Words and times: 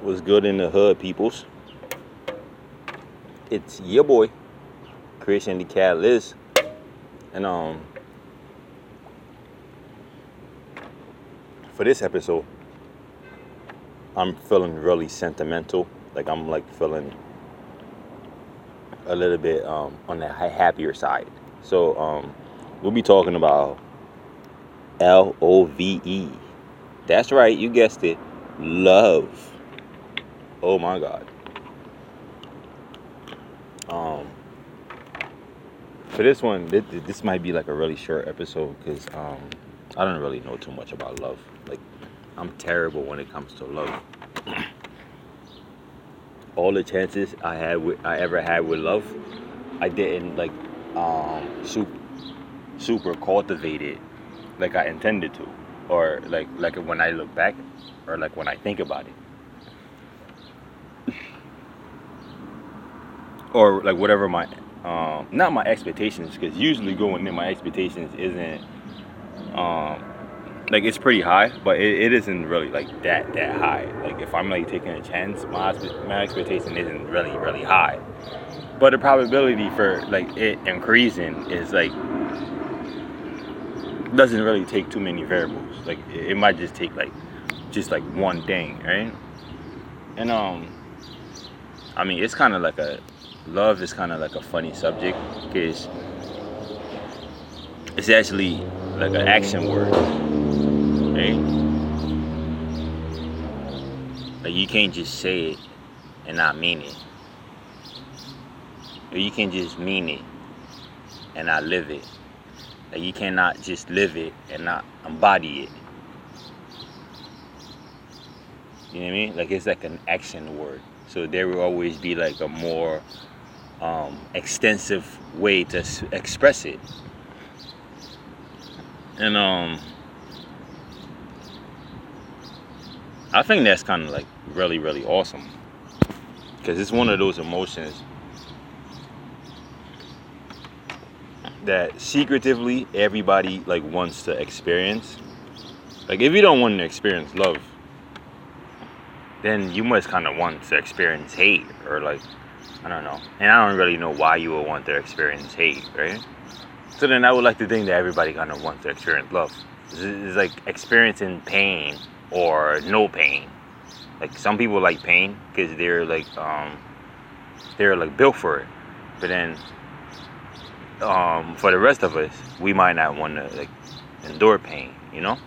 Was 0.00 0.20
good 0.20 0.44
in 0.46 0.56
the 0.56 0.70
hood, 0.70 0.98
peoples. 1.00 1.44
It's 3.50 3.80
your 3.80 4.04
boy, 4.04 4.30
Christian 5.20 5.58
the 5.58 5.64
Cat 5.64 5.74
Catalyst, 5.74 6.34
and 7.34 7.44
um, 7.44 7.82
for 11.74 11.84
this 11.84 12.00
episode, 12.00 12.44
I'm 14.16 14.34
feeling 14.36 14.76
really 14.76 15.08
sentimental. 15.08 15.86
Like 16.14 16.28
I'm 16.28 16.48
like 16.48 16.72
feeling 16.74 17.12
a 19.06 19.16
little 19.16 19.36
bit 19.36 19.64
um 19.66 19.94
on 20.08 20.20
the 20.20 20.28
happier 20.28 20.94
side. 20.94 21.28
So 21.62 21.98
um, 21.98 22.34
we'll 22.82 22.92
be 22.92 23.02
talking 23.02 23.34
about 23.34 23.78
L 25.00 25.36
O 25.42 25.64
V 25.64 26.00
E. 26.04 26.30
That's 27.06 27.30
right, 27.30 27.56
you 27.56 27.68
guessed 27.68 28.04
it, 28.04 28.16
love. 28.58 29.54
Oh 30.62 30.78
my 30.78 30.98
God. 30.98 31.26
Um, 33.88 34.26
for 36.08 36.22
this 36.24 36.42
one, 36.42 36.66
this, 36.66 36.84
this 37.06 37.22
might 37.22 37.42
be 37.42 37.52
like 37.52 37.68
a 37.68 37.74
really 37.74 37.94
short 37.94 38.26
episode 38.26 38.76
because 38.80 39.06
um, 39.14 39.38
I 39.96 40.04
don't 40.04 40.20
really 40.20 40.40
know 40.40 40.56
too 40.56 40.72
much 40.72 40.92
about 40.92 41.20
love. 41.20 41.38
Like, 41.68 41.78
I'm 42.36 42.50
terrible 42.58 43.04
when 43.04 43.20
it 43.20 43.30
comes 43.30 43.52
to 43.54 43.64
love. 43.64 44.02
All 46.56 46.72
the 46.72 46.82
chances 46.82 47.36
I 47.42 47.54
had 47.54 47.76
with 47.76 48.04
I 48.04 48.18
ever 48.18 48.40
had 48.40 48.66
with 48.66 48.80
love, 48.80 49.04
I 49.80 49.88
didn't 49.88 50.34
like 50.36 50.50
um 50.96 51.46
super 51.64 51.96
super 52.78 53.14
cultivate 53.14 53.80
it 53.80 53.98
like 54.58 54.74
I 54.74 54.88
intended 54.88 55.34
to, 55.34 55.48
or 55.88 56.20
like 56.26 56.48
like 56.56 56.74
when 56.76 57.00
I 57.00 57.10
look 57.10 57.32
back, 57.34 57.54
or 58.08 58.18
like 58.18 58.36
when 58.36 58.48
I 58.48 58.56
think 58.56 58.80
about 58.80 59.06
it. 59.06 59.14
Or 63.52 63.82
like 63.82 63.96
whatever 63.96 64.28
my 64.28 64.46
um 64.84 65.26
not 65.32 65.52
my 65.52 65.64
expectations 65.64 66.36
because 66.36 66.56
usually 66.56 66.94
going 66.94 67.26
in 67.26 67.34
my 67.34 67.48
expectations 67.48 68.14
isn't 68.16 68.62
um 69.54 70.04
like 70.70 70.84
it's 70.84 70.98
pretty 70.98 71.20
high 71.20 71.48
but 71.64 71.80
it, 71.80 72.02
it 72.02 72.12
isn't 72.12 72.46
really 72.46 72.68
like 72.68 73.02
that 73.02 73.32
that 73.32 73.56
high. 73.56 73.84
Like 74.02 74.20
if 74.20 74.34
i'm 74.34 74.50
like 74.50 74.68
taking 74.68 74.90
a 74.90 75.02
chance 75.02 75.44
my, 75.44 75.72
my 76.06 76.22
expectation 76.22 76.76
isn't 76.76 77.06
really 77.08 77.36
really 77.38 77.62
high. 77.62 77.98
But 78.78 78.90
the 78.90 78.98
probability 78.98 79.70
for 79.70 80.04
like 80.08 80.36
it 80.36 80.58
increasing 80.66 81.50
is 81.50 81.72
like 81.72 81.92
doesn't 84.14 84.40
really 84.40 84.64
take 84.64 84.88
too 84.88 85.00
many 85.00 85.22
variables. 85.24 85.86
Like 85.86 85.98
it, 86.10 86.32
it 86.32 86.36
might 86.36 86.56
just 86.56 86.74
take 86.74 86.94
like 86.94 87.12
just 87.70 87.90
like 87.90 88.02
one 88.14 88.42
thing 88.46 88.78
right? 88.84 89.12
And 90.16 90.30
um 90.30 90.74
i 91.96 92.04
mean 92.04 92.22
it's 92.22 92.34
kind 92.34 92.54
of 92.54 92.62
like 92.62 92.78
a 92.78 93.00
love 93.54 93.82
is 93.82 93.92
kind 93.92 94.12
of 94.12 94.20
like 94.20 94.34
a 94.34 94.40
funny 94.40 94.72
subject 94.72 95.18
because 95.48 95.88
it's 97.96 98.08
actually 98.08 98.56
like 98.96 99.14
an 99.14 99.26
action 99.26 99.68
word, 99.68 99.92
right? 101.14 101.38
Like 104.44 104.54
you 104.54 104.66
can't 104.66 104.92
just 104.92 105.18
say 105.18 105.52
it 105.52 105.58
and 106.26 106.36
not 106.36 106.56
mean 106.56 106.82
it. 106.82 106.94
Or 109.12 109.18
you 109.18 109.30
can 109.30 109.50
just 109.50 109.78
mean 109.78 110.08
it 110.08 110.22
and 111.34 111.46
not 111.46 111.64
live 111.64 111.90
it. 111.90 112.04
Like 112.92 113.02
you 113.02 113.12
cannot 113.12 113.60
just 113.62 113.90
live 113.90 114.16
it 114.16 114.32
and 114.50 114.64
not 114.64 114.84
embody 115.06 115.64
it. 115.64 115.70
You 118.92 119.00
know 119.00 119.06
what 119.06 119.10
I 119.10 119.12
mean? 119.12 119.36
Like 119.36 119.50
it's 119.50 119.66
like 119.66 119.84
an 119.84 119.98
action 120.06 120.58
word. 120.58 120.80
So 121.08 121.26
there 121.26 121.48
will 121.48 121.60
always 121.60 121.96
be 121.96 122.14
like 122.14 122.40
a 122.40 122.48
more 122.48 123.02
um, 123.80 124.26
extensive 124.34 125.20
way 125.32 125.64
to 125.64 125.84
express 126.12 126.64
it. 126.64 126.80
And 129.16 129.36
um, 129.36 129.80
I 133.32 133.42
think 133.42 133.64
that's 133.64 133.82
kind 133.82 134.02
of 134.04 134.10
like 134.10 134.26
really, 134.46 134.78
really 134.78 135.04
awesome 135.04 135.50
because 136.56 136.78
it's 136.78 136.92
one 136.92 137.08
of 137.08 137.18
those 137.18 137.38
emotions 137.38 138.02
that 141.62 142.00
secretively 142.00 142.86
everybody 142.94 143.62
like 143.66 143.82
wants 143.82 144.22
to 144.24 144.32
experience. 144.32 145.18
Like 146.08 146.20
if 146.20 146.32
you 146.32 146.40
don't 146.40 146.60
want 146.60 146.78
to 146.78 146.84
experience 146.84 147.34
love, 147.34 147.62
then 149.42 149.72
you 149.72 149.84
must 149.84 150.08
kind 150.08 150.26
of 150.26 150.36
want 150.36 150.62
to 150.64 150.76
experience 150.76 151.34
hate 151.34 151.70
or 151.84 152.00
like 152.00 152.22
I 152.84 152.88
don't 152.88 153.04
know. 153.04 153.20
And 153.40 153.50
I 153.50 153.66
don't 153.66 153.76
really 153.76 153.96
know 153.96 154.10
why 154.10 154.36
you 154.36 154.50
would 154.52 154.66
want 154.66 154.86
their 154.86 154.98
experience 154.98 155.54
hate, 155.54 155.82
right? 155.96 156.20
So 156.98 157.06
then 157.06 157.24
I 157.24 157.32
would 157.32 157.44
like 157.44 157.58
to 157.58 157.66
think 157.66 157.86
that 157.86 157.94
everybody 157.94 158.32
kind 158.32 158.50
of 158.50 158.62
wants 158.62 158.82
to 158.84 158.90
experience 158.90 159.32
love. 159.32 159.52
It's, 159.92 160.36
like 160.36 160.52
experiencing 160.66 161.40
pain 161.42 161.98
or 162.30 162.80
no 162.82 163.08
pain. 163.08 163.48
Like 164.20 164.36
some 164.38 164.58
people 164.58 164.80
like 164.80 165.02
pain 165.02 165.38
because 165.52 165.76
they're 165.76 166.04
like 166.04 166.26
um 166.36 166.76
they're 167.76 167.96
like 167.96 168.16
built 168.16 168.36
for 168.36 168.58
it. 168.58 168.66
But 169.20 169.28
then 169.28 169.56
um 171.00 171.56
for 171.56 171.70
the 171.70 171.78
rest 171.78 172.02
of 172.02 172.16
us, 172.16 172.32
we 172.60 172.72
might 172.72 172.94
not 172.94 173.16
want 173.16 173.36
to 173.36 173.48
like 173.56 173.70
endure 174.24 174.58
pain, 174.58 174.94
you 175.12 175.20
know? 175.20 175.38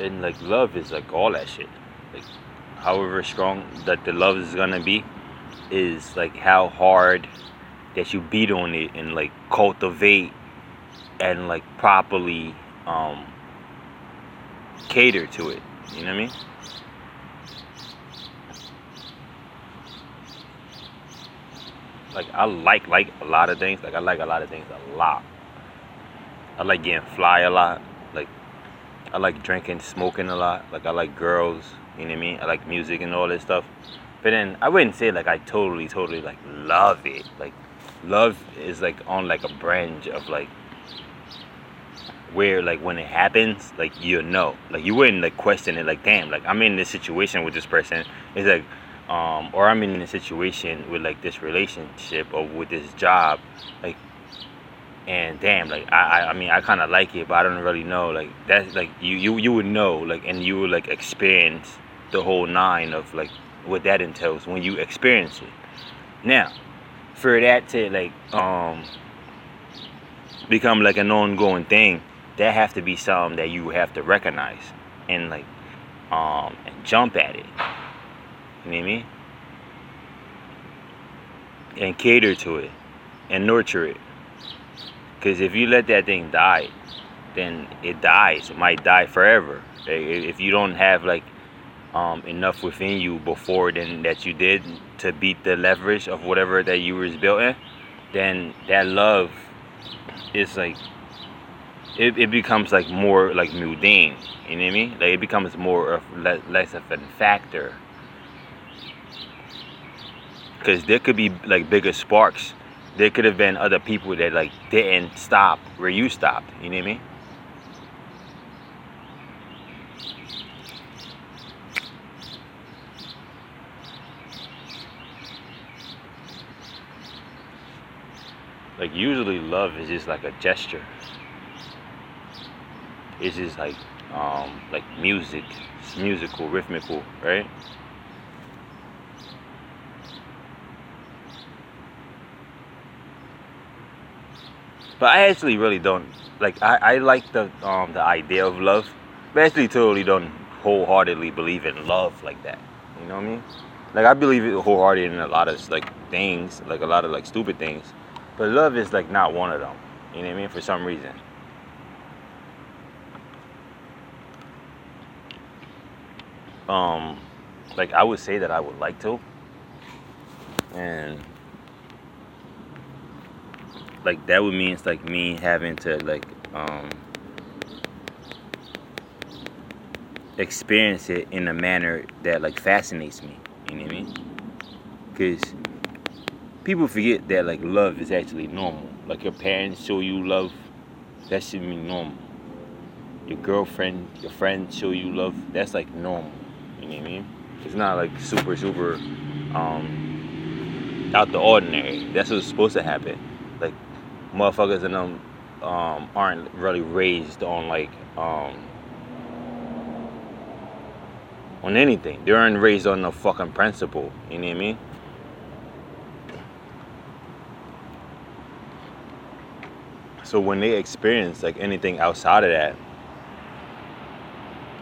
And 0.00 0.20
like 0.20 0.40
love 0.42 0.76
is 0.76 0.90
like 0.90 1.12
all 1.12 1.32
that 1.32 1.48
shit. 1.48 1.68
Like 2.12 2.24
however 2.82 3.22
strong 3.22 3.64
that 3.86 4.04
the 4.04 4.12
love 4.12 4.36
is 4.36 4.54
gonna 4.54 4.80
be 4.80 5.04
is 5.70 6.16
like 6.16 6.36
how 6.36 6.68
hard 6.68 7.28
that 7.94 8.12
you 8.12 8.20
beat 8.20 8.50
on 8.50 8.74
it 8.74 8.90
and 8.94 9.14
like 9.14 9.30
cultivate 9.50 10.32
and 11.20 11.48
like 11.48 11.62
properly 11.78 12.54
um 12.86 13.24
cater 14.88 15.26
to 15.26 15.50
it. 15.50 15.62
You 15.96 16.04
know 16.04 16.08
what 16.08 16.14
i 16.14 16.18
mean? 16.18 16.32
Like 22.14 22.26
i 22.34 22.44
like 22.44 22.88
like 22.88 23.08
a 23.20 23.24
lot 23.24 23.48
of 23.48 23.58
things. 23.58 23.82
Like 23.82 23.94
i 23.94 24.00
like 24.00 24.20
a 24.20 24.26
lot 24.26 24.42
of 24.42 24.50
things 24.50 24.66
a 24.70 24.96
lot. 24.96 25.22
I 26.58 26.64
like 26.64 26.82
getting 26.82 27.08
fly 27.14 27.40
a 27.40 27.50
lot 27.50 27.80
i 29.12 29.18
like 29.18 29.42
drinking 29.42 29.80
smoking 29.80 30.28
a 30.28 30.36
lot 30.36 30.64
like 30.72 30.86
i 30.86 30.90
like 30.90 31.16
girls 31.16 31.74
you 31.98 32.04
know 32.04 32.10
what 32.10 32.18
I 32.18 32.20
mean? 32.20 32.38
I 32.40 32.46
like 32.46 32.66
music 32.66 33.00
and 33.00 33.14
all 33.14 33.28
this 33.28 33.42
stuff. 33.42 33.64
But 34.22 34.30
then 34.30 34.56
I 34.62 34.68
wouldn't 34.68 34.94
say 34.94 35.10
like 35.10 35.26
I 35.26 35.38
totally, 35.38 35.88
totally 35.88 36.20
like 36.20 36.38
love 36.46 37.04
it. 37.06 37.24
Like 37.38 37.52
love 38.04 38.42
is 38.58 38.80
like 38.80 38.96
on 39.06 39.28
like 39.28 39.44
a 39.44 39.48
branch 39.48 40.08
of 40.08 40.28
like 40.28 40.48
where 42.32 42.62
like 42.62 42.80
when 42.80 42.98
it 42.98 43.06
happens, 43.06 43.72
like 43.76 43.92
you 44.02 44.22
know. 44.22 44.56
Like 44.70 44.84
you 44.84 44.94
wouldn't 44.94 45.20
like 45.20 45.36
question 45.36 45.76
it 45.76 45.84
like 45.84 46.02
damn, 46.02 46.30
like 46.30 46.44
I'm 46.46 46.62
in 46.62 46.76
this 46.76 46.88
situation 46.88 47.44
with 47.44 47.54
this 47.54 47.66
person. 47.66 48.06
It's 48.34 48.46
like 48.46 48.64
um 49.10 49.50
or 49.52 49.68
I'm 49.68 49.82
in 49.82 50.00
a 50.00 50.06
situation 50.06 50.90
with 50.90 51.02
like 51.02 51.20
this 51.20 51.42
relationship 51.42 52.32
or 52.32 52.46
with 52.46 52.70
this 52.70 52.92
job. 52.94 53.40
Like 53.82 53.96
and 55.06 55.40
damn 55.40 55.68
like 55.68 55.90
i 55.92 56.26
i, 56.28 56.32
mean 56.32 56.48
i 56.50 56.60
kind 56.60 56.80
of 56.80 56.88
like 56.88 57.14
it 57.14 57.26
but 57.26 57.34
i 57.34 57.42
don't 57.42 57.58
really 57.58 57.82
know 57.82 58.10
like 58.10 58.30
that's 58.46 58.72
like 58.74 58.88
you 59.00 59.16
you 59.16 59.36
you 59.36 59.52
would 59.52 59.66
know 59.66 59.98
like 59.98 60.22
and 60.24 60.44
you 60.44 60.60
would 60.60 60.70
like 60.70 60.86
experience 60.88 61.78
the 62.12 62.22
whole 62.22 62.46
nine 62.46 62.92
of 62.92 63.12
like 63.14 63.30
what 63.66 63.82
that 63.84 64.00
entails 64.00 64.46
when 64.46 64.62
you 64.62 64.76
experience 64.76 65.40
it. 65.40 65.48
Now 66.24 66.52
for 67.14 67.40
that 67.40 67.68
to 67.70 67.90
like 67.90 68.12
um 68.32 68.84
become 70.48 70.82
like 70.82 70.96
an 70.96 71.10
ongoing 71.10 71.64
thing 71.64 72.02
that 72.36 72.54
have 72.54 72.74
to 72.74 72.82
be 72.82 72.96
something 72.96 73.36
that 73.36 73.50
you 73.50 73.70
have 73.70 73.92
to 73.94 74.02
recognize 74.02 74.62
and 75.08 75.30
like 75.30 75.46
um 76.10 76.56
and 76.66 76.84
jump 76.84 77.16
at 77.16 77.34
it. 77.36 77.46
You 78.64 78.70
know 78.70 78.76
what 78.76 78.78
i 78.78 78.82
mean? 78.82 79.06
And 81.76 81.98
cater 81.98 82.34
to 82.36 82.58
it 82.58 82.70
and 83.30 83.46
nurture 83.46 83.86
it 83.86 83.96
because 85.22 85.40
if 85.40 85.54
you 85.54 85.68
let 85.68 85.86
that 85.86 86.04
thing 86.04 86.32
die, 86.32 86.68
then 87.36 87.68
it 87.84 88.00
dies. 88.00 88.50
It 88.50 88.58
might 88.58 88.82
die 88.82 89.06
forever. 89.06 89.62
If 89.86 90.40
you 90.40 90.50
don't 90.50 90.74
have 90.74 91.04
like 91.04 91.22
um, 91.94 92.22
enough 92.22 92.64
within 92.64 93.00
you 93.00 93.20
before 93.20 93.70
then 93.70 94.02
that 94.02 94.26
you 94.26 94.34
did 94.34 94.62
to 94.98 95.12
beat 95.12 95.44
the 95.44 95.54
leverage 95.54 96.08
of 96.08 96.24
whatever 96.24 96.64
that 96.64 96.78
you 96.78 96.96
was 96.96 97.16
built 97.16 97.40
in, 97.40 97.54
then 98.12 98.54
that 98.66 98.86
love 98.86 99.30
is 100.34 100.56
like 100.56 100.76
it, 101.96 102.18
it 102.18 102.30
becomes 102.32 102.72
like 102.72 102.88
more 102.88 103.32
like 103.32 103.52
mundane. 103.52 104.16
You 104.48 104.56
know 104.56 104.64
what 104.64 104.68
I 104.68 104.72
mean? 104.72 104.90
Like 104.92 105.14
it 105.14 105.20
becomes 105.20 105.56
more 105.56 105.92
of 105.92 106.18
less, 106.18 106.40
less 106.48 106.74
of 106.74 106.90
a 106.90 106.98
factor. 107.16 107.76
Because 110.58 110.84
there 110.84 110.98
could 110.98 111.16
be 111.16 111.28
like 111.46 111.70
bigger 111.70 111.92
sparks 111.92 112.54
there 112.96 113.10
could 113.10 113.24
have 113.24 113.36
been 113.36 113.56
other 113.56 113.80
people 113.80 114.16
that 114.16 114.32
like 114.32 114.52
didn't 114.70 115.18
stop 115.18 115.70
where 115.76 115.90
you 115.90 116.08
stopped. 116.08 116.52
You 116.60 116.70
know 116.70 116.76
what 116.76 116.82
I 116.82 116.86
mean? 116.86 117.02
Like 128.76 128.92
usually 128.92 129.38
love 129.40 129.78
is 129.78 129.88
just 129.88 130.06
like 130.06 130.24
a 130.24 130.32
gesture. 130.32 130.86
It's 133.18 133.36
just 133.36 133.58
like 133.58 133.78
um 134.10 134.62
like 134.70 134.84
music. 134.96 135.44
It's 135.78 135.96
musical, 135.96 136.48
rhythmical, 136.50 137.06
right? 137.20 137.50
But 145.02 145.16
I 145.16 145.30
actually 145.30 145.56
really 145.56 145.80
don't 145.80 146.06
like 146.38 146.62
I, 146.62 146.76
I 146.80 146.98
like 146.98 147.32
the 147.32 147.50
um 147.66 147.92
the 147.92 148.00
idea 148.00 148.46
of 148.46 148.60
love. 148.60 148.88
But 149.34 149.42
I 149.42 149.46
actually 149.46 149.66
totally 149.66 150.04
don't 150.04 150.28
wholeheartedly 150.62 151.32
believe 151.32 151.66
in 151.66 151.88
love 151.88 152.22
like 152.22 152.40
that. 152.44 152.60
You 153.00 153.08
know 153.08 153.16
what 153.16 153.24
I 153.24 153.30
mean? 153.30 153.42
Like 153.94 154.06
I 154.06 154.14
believe 154.14 154.44
it 154.44 154.54
wholeheartedly 154.54 155.12
in 155.12 155.18
a 155.18 155.26
lot 155.26 155.48
of 155.48 155.68
like 155.72 155.86
things, 156.12 156.62
like 156.68 156.82
a 156.82 156.86
lot 156.86 157.04
of 157.04 157.10
like 157.10 157.26
stupid 157.26 157.58
things. 157.58 157.84
But 158.38 158.50
love 158.50 158.76
is 158.76 158.92
like 158.92 159.10
not 159.10 159.34
one 159.34 159.50
of 159.50 159.58
them. 159.58 159.74
You 160.14 160.22
know 160.22 160.28
what 160.28 160.36
I 160.36 160.40
mean? 160.42 160.48
For 160.50 160.60
some 160.60 160.84
reason. 160.84 161.10
Um 166.68 167.18
like 167.76 167.92
I 167.92 168.04
would 168.04 168.20
say 168.20 168.38
that 168.38 168.52
I 168.52 168.60
would 168.60 168.78
like 168.78 169.00
to. 169.00 169.18
And 170.76 171.18
like 174.04 174.26
that 174.26 174.42
would 174.42 174.54
mean 174.54 174.72
it's 174.72 174.86
like 174.86 175.04
me 175.08 175.36
having 175.36 175.76
to 175.76 175.96
like 176.04 176.26
um 176.54 176.90
experience 180.38 181.08
it 181.10 181.28
in 181.30 181.48
a 181.48 181.54
manner 181.54 182.04
that 182.22 182.42
like 182.42 182.58
fascinates 182.58 183.22
me. 183.22 183.36
You 183.70 183.76
know 183.76 183.82
what 183.84 183.92
i 183.92 183.94
mean? 183.94 184.14
Because 185.12 185.54
people 186.64 186.88
forget 186.88 187.28
that 187.28 187.46
like 187.46 187.60
love 187.62 188.00
is 188.00 188.10
actually 188.10 188.46
normal. 188.46 188.88
Like 189.06 189.22
your 189.22 189.32
parents 189.32 189.82
show 189.82 190.00
you 190.00 190.26
love 190.26 190.52
that 191.28 191.42
should 191.42 191.60
be 191.60 191.76
normal. 191.76 192.16
Your 193.26 193.38
girlfriend 193.38 194.08
your 194.20 194.32
friends 194.32 194.76
show 194.76 194.90
you 194.90 195.14
love 195.14 195.34
that's 195.52 195.74
like 195.74 195.92
normal. 195.94 196.32
You 196.80 196.88
know 196.88 196.94
what 196.96 197.02
i 197.02 197.08
mean? 197.08 197.26
It's 197.64 197.74
not 197.74 197.96
like 197.96 198.18
super 198.18 198.56
super 198.56 198.94
um 199.54 201.12
out 201.14 201.30
the 201.30 201.38
ordinary. 201.38 202.10
That's 202.12 202.30
what's 202.30 202.46
supposed 202.46 202.74
to 202.74 202.82
happen. 202.82 203.18
Like 203.60 203.74
motherfuckers 204.32 204.84
and 204.84 204.94
them 204.94 205.20
um, 205.62 206.08
aren't 206.16 206.52
really 206.54 206.80
raised 206.80 207.42
on 207.42 207.68
like 207.68 207.90
um, 208.16 208.68
on 211.62 211.76
anything. 211.76 212.24
They 212.24 212.32
aren't 212.32 212.58
raised 212.58 212.86
on 212.86 213.02
no 213.02 213.10
fucking 213.10 213.52
principle. 213.52 214.12
You 214.30 214.38
know 214.38 214.48
what 214.48 214.56
I 214.56 214.58
mean? 214.58 214.78
So 220.24 220.40
when 220.40 220.60
they 220.60 220.78
experience 220.78 221.42
like 221.42 221.58
anything 221.58 222.00
outside 222.00 222.42
of 222.42 222.50
that, 222.50 222.74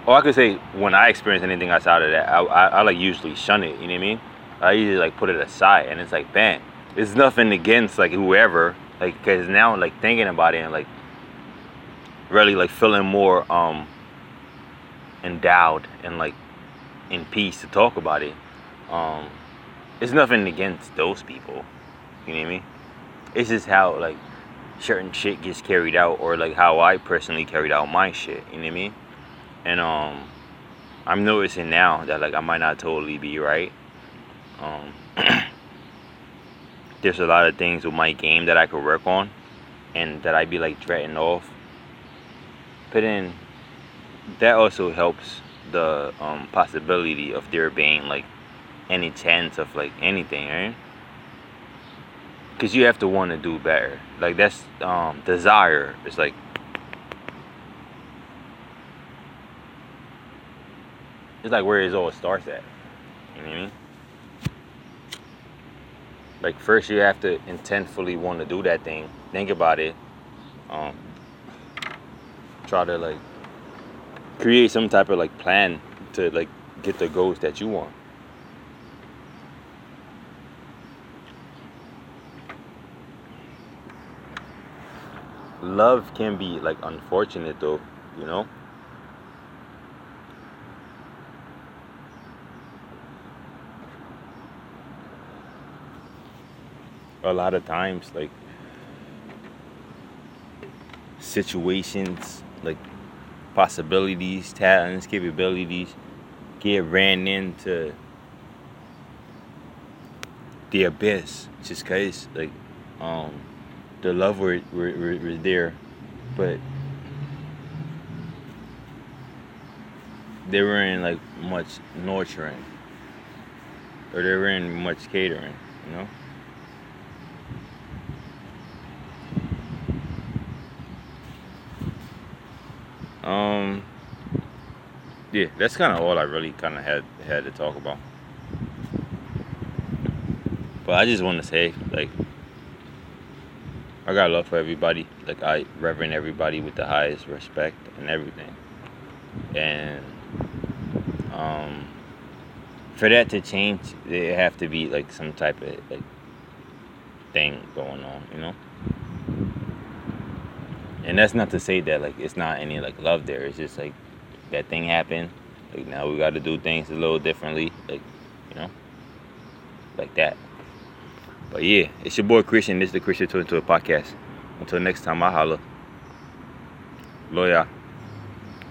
or 0.06 0.16
I 0.16 0.20
could 0.22 0.34
say 0.34 0.54
when 0.74 0.94
I 0.94 1.08
experience 1.08 1.42
anything 1.42 1.70
outside 1.70 2.02
of 2.02 2.10
that, 2.12 2.28
I, 2.28 2.40
I, 2.42 2.66
I 2.68 2.82
like 2.82 2.96
usually 2.96 3.34
shun 3.34 3.64
it. 3.64 3.78
You 3.80 3.88
know 3.88 3.94
what 3.94 3.94
I 3.94 3.98
mean? 3.98 4.20
I 4.60 4.72
usually 4.72 4.98
like 4.98 5.16
put 5.16 5.28
it 5.28 5.36
aside, 5.36 5.86
and 5.86 6.00
it's 6.00 6.12
like, 6.12 6.32
bang, 6.32 6.62
it's 6.96 7.14
nothing 7.14 7.52
against 7.52 7.98
like 7.98 8.12
whoever 8.12 8.76
like 9.00 9.18
because 9.18 9.48
now 9.48 9.74
like 9.76 9.98
thinking 10.00 10.28
about 10.28 10.54
it 10.54 10.58
and 10.58 10.72
like 10.72 10.86
really 12.28 12.54
like 12.54 12.70
feeling 12.70 13.06
more 13.06 13.50
um 13.50 13.88
endowed 15.24 15.86
and 16.04 16.18
like 16.18 16.34
in 17.10 17.24
peace 17.26 17.60
to 17.62 17.66
talk 17.66 17.96
about 17.96 18.22
it. 18.22 18.34
Um 18.90 19.28
it's 20.00 20.12
nothing 20.12 20.46
against 20.46 20.94
those 20.96 21.22
people. 21.22 21.64
You 22.26 22.34
know 22.34 22.40
what 22.40 22.46
i 22.46 22.50
mean? 22.50 22.62
It's 23.34 23.48
just 23.48 23.66
how 23.66 23.98
like 23.98 24.16
certain 24.78 25.12
shit 25.12 25.42
gets 25.42 25.60
carried 25.60 25.94
out 25.94 26.20
or 26.20 26.36
like 26.36 26.54
how 26.54 26.80
i 26.80 26.96
personally 26.96 27.44
carried 27.44 27.72
out 27.72 27.86
my 27.90 28.12
shit. 28.12 28.44
You 28.52 28.58
know 28.58 28.64
what 28.64 28.66
i 28.66 28.70
mean? 28.70 28.94
And 29.64 29.80
um 29.80 30.28
i'm 31.06 31.24
noticing 31.24 31.70
now 31.70 32.04
that 32.04 32.20
like 32.20 32.34
i 32.34 32.40
might 32.40 32.58
not 32.58 32.78
totally 32.78 33.18
be 33.18 33.38
right. 33.38 33.72
Um 34.60 34.92
there's 37.02 37.20
a 37.20 37.26
lot 37.26 37.46
of 37.46 37.56
things 37.56 37.84
with 37.84 37.94
my 37.94 38.12
game 38.12 38.46
that 38.46 38.56
I 38.56 38.66
could 38.66 38.84
work 38.84 39.06
on 39.06 39.30
and 39.94 40.22
that 40.22 40.34
I'd 40.34 40.50
be 40.50 40.58
like 40.58 40.80
dreading 40.80 41.16
off. 41.16 41.50
But 42.92 43.00
then 43.00 43.34
that 44.38 44.56
also 44.56 44.92
helps 44.92 45.40
the 45.72 46.12
um, 46.20 46.48
possibility 46.52 47.32
of 47.32 47.50
there 47.50 47.70
being 47.70 48.04
like 48.04 48.24
any 48.88 49.10
chance 49.10 49.58
of 49.58 49.74
like 49.74 49.92
anything, 50.00 50.48
right? 50.48 50.74
Cause 52.58 52.74
you 52.74 52.84
have 52.84 52.98
to 52.98 53.08
want 53.08 53.30
to 53.30 53.38
do 53.38 53.58
better. 53.58 53.98
Like 54.18 54.36
that's 54.36 54.62
um, 54.82 55.22
desire. 55.24 55.96
It's 56.04 56.18
like 56.18 56.34
it's 61.42 61.52
like 61.52 61.64
where 61.64 61.80
it 61.80 61.94
all 61.94 62.10
starts 62.10 62.46
at. 62.48 62.62
You 63.36 63.42
know 63.42 63.48
what 63.48 63.56
I 63.56 63.60
mean? 63.60 63.72
Like 66.42 66.58
first 66.58 66.88
you 66.88 66.98
have 66.98 67.20
to 67.20 67.38
intentfully 67.40 68.18
want 68.18 68.38
to 68.38 68.44
do 68.44 68.62
that 68.62 68.82
thing 68.82 69.08
think 69.32 69.50
about 69.50 69.78
it 69.78 69.94
um, 70.70 70.96
try 72.66 72.84
to 72.84 72.96
like 72.96 73.18
create 74.38 74.70
some 74.70 74.88
type 74.88 75.10
of 75.10 75.18
like 75.18 75.36
plan 75.38 75.80
to 76.14 76.30
like 76.30 76.48
get 76.82 76.98
the 76.98 77.08
goals 77.08 77.38
that 77.40 77.60
you 77.60 77.68
want. 77.68 77.92
Love 85.62 86.14
can 86.14 86.38
be 86.38 86.58
like 86.58 86.78
unfortunate 86.82 87.60
though 87.60 87.80
you 88.18 88.24
know 88.24 88.46
a 97.22 97.32
lot 97.32 97.54
of 97.54 97.64
times 97.66 98.10
like 98.14 98.30
situations 101.18 102.42
like 102.62 102.78
possibilities 103.54 104.52
talents 104.52 105.06
capabilities 105.06 105.94
get 106.60 106.80
ran 106.80 107.28
into 107.28 107.92
the 110.70 110.84
abyss 110.84 111.48
just 111.62 111.84
cause 111.84 112.28
like 112.34 112.50
um 113.00 113.32
the 114.02 114.14
love 114.14 114.38
were, 114.38 114.60
were, 114.72 114.92
were, 114.92 115.18
were 115.18 115.36
there 115.36 115.74
but 116.36 116.58
they 120.48 120.62
weren't 120.62 121.02
like 121.02 121.18
much 121.42 121.78
nurturing 122.02 122.64
or 124.14 124.22
they 124.22 124.30
weren't 124.30 124.72
much 124.74 125.10
catering 125.12 125.54
you 125.86 125.96
know 125.96 126.08
Um, 133.22 133.82
yeah, 135.40 135.48
that's 135.58 135.76
kind 135.76 135.92
of 135.92 136.00
all 136.00 136.18
I 136.18 136.22
really 136.22 136.52
kind 136.52 136.76
of 136.76 136.84
had 136.84 137.04
had 137.26 137.44
to 137.44 137.50
talk 137.50 137.76
about. 137.76 137.98
But 140.84 140.94
I 140.94 141.04
just 141.04 141.22
want 141.22 141.40
to 141.40 141.46
say, 141.46 141.72
like, 141.92 142.10
I 144.06 144.14
got 144.14 144.30
love 144.30 144.48
for 144.48 144.58
everybody. 144.58 145.06
Like, 145.26 145.42
I 145.42 145.64
reverend 145.78 146.12
everybody 146.12 146.60
with 146.60 146.74
the 146.74 146.86
highest 146.86 147.26
respect 147.26 147.76
and 147.98 148.10
everything. 148.10 148.54
And 149.54 150.04
um, 151.32 151.86
for 152.96 153.08
that 153.08 153.30
to 153.30 153.40
change, 153.40 153.80
there 154.06 154.36
have 154.36 154.56
to 154.58 154.68
be 154.68 154.88
like 154.88 155.12
some 155.12 155.32
type 155.32 155.60
of 155.62 155.90
like 155.90 156.02
thing 157.32 157.66
going 157.74 158.04
on, 158.04 158.24
you 158.34 158.40
know 158.40 158.54
and 161.04 161.18
that's 161.18 161.34
not 161.34 161.50
to 161.50 161.58
say 161.58 161.80
that 161.80 162.00
like 162.00 162.18
it's 162.18 162.36
not 162.36 162.60
any 162.60 162.78
like 162.80 163.00
love 163.02 163.26
there. 163.26 163.42
It's 163.42 163.56
just 163.56 163.78
like 163.78 163.94
that 164.50 164.66
thing 164.66 164.84
happened. 164.84 165.30
Like 165.74 165.86
now 165.86 166.08
we 166.08 166.18
got 166.18 166.34
to 166.34 166.40
do 166.40 166.58
things 166.58 166.90
a 166.90 166.94
little 166.94 167.18
differently. 167.18 167.72
Like 167.88 168.00
you 168.50 168.56
know, 168.56 168.70
like 169.96 170.14
that. 170.14 170.36
But 171.50 171.64
yeah, 171.64 171.88
it's 172.04 172.16
your 172.16 172.26
boy 172.26 172.42
Christian. 172.42 172.78
This 172.78 172.88
is 172.88 172.92
the 172.92 173.00
Kreation2020 173.00 173.60
podcast. 173.62 174.12
Until 174.60 174.80
next 174.80 175.02
time, 175.02 175.22
I 175.22 175.30
holla. 175.30 175.58
Lawyer. 177.30 177.66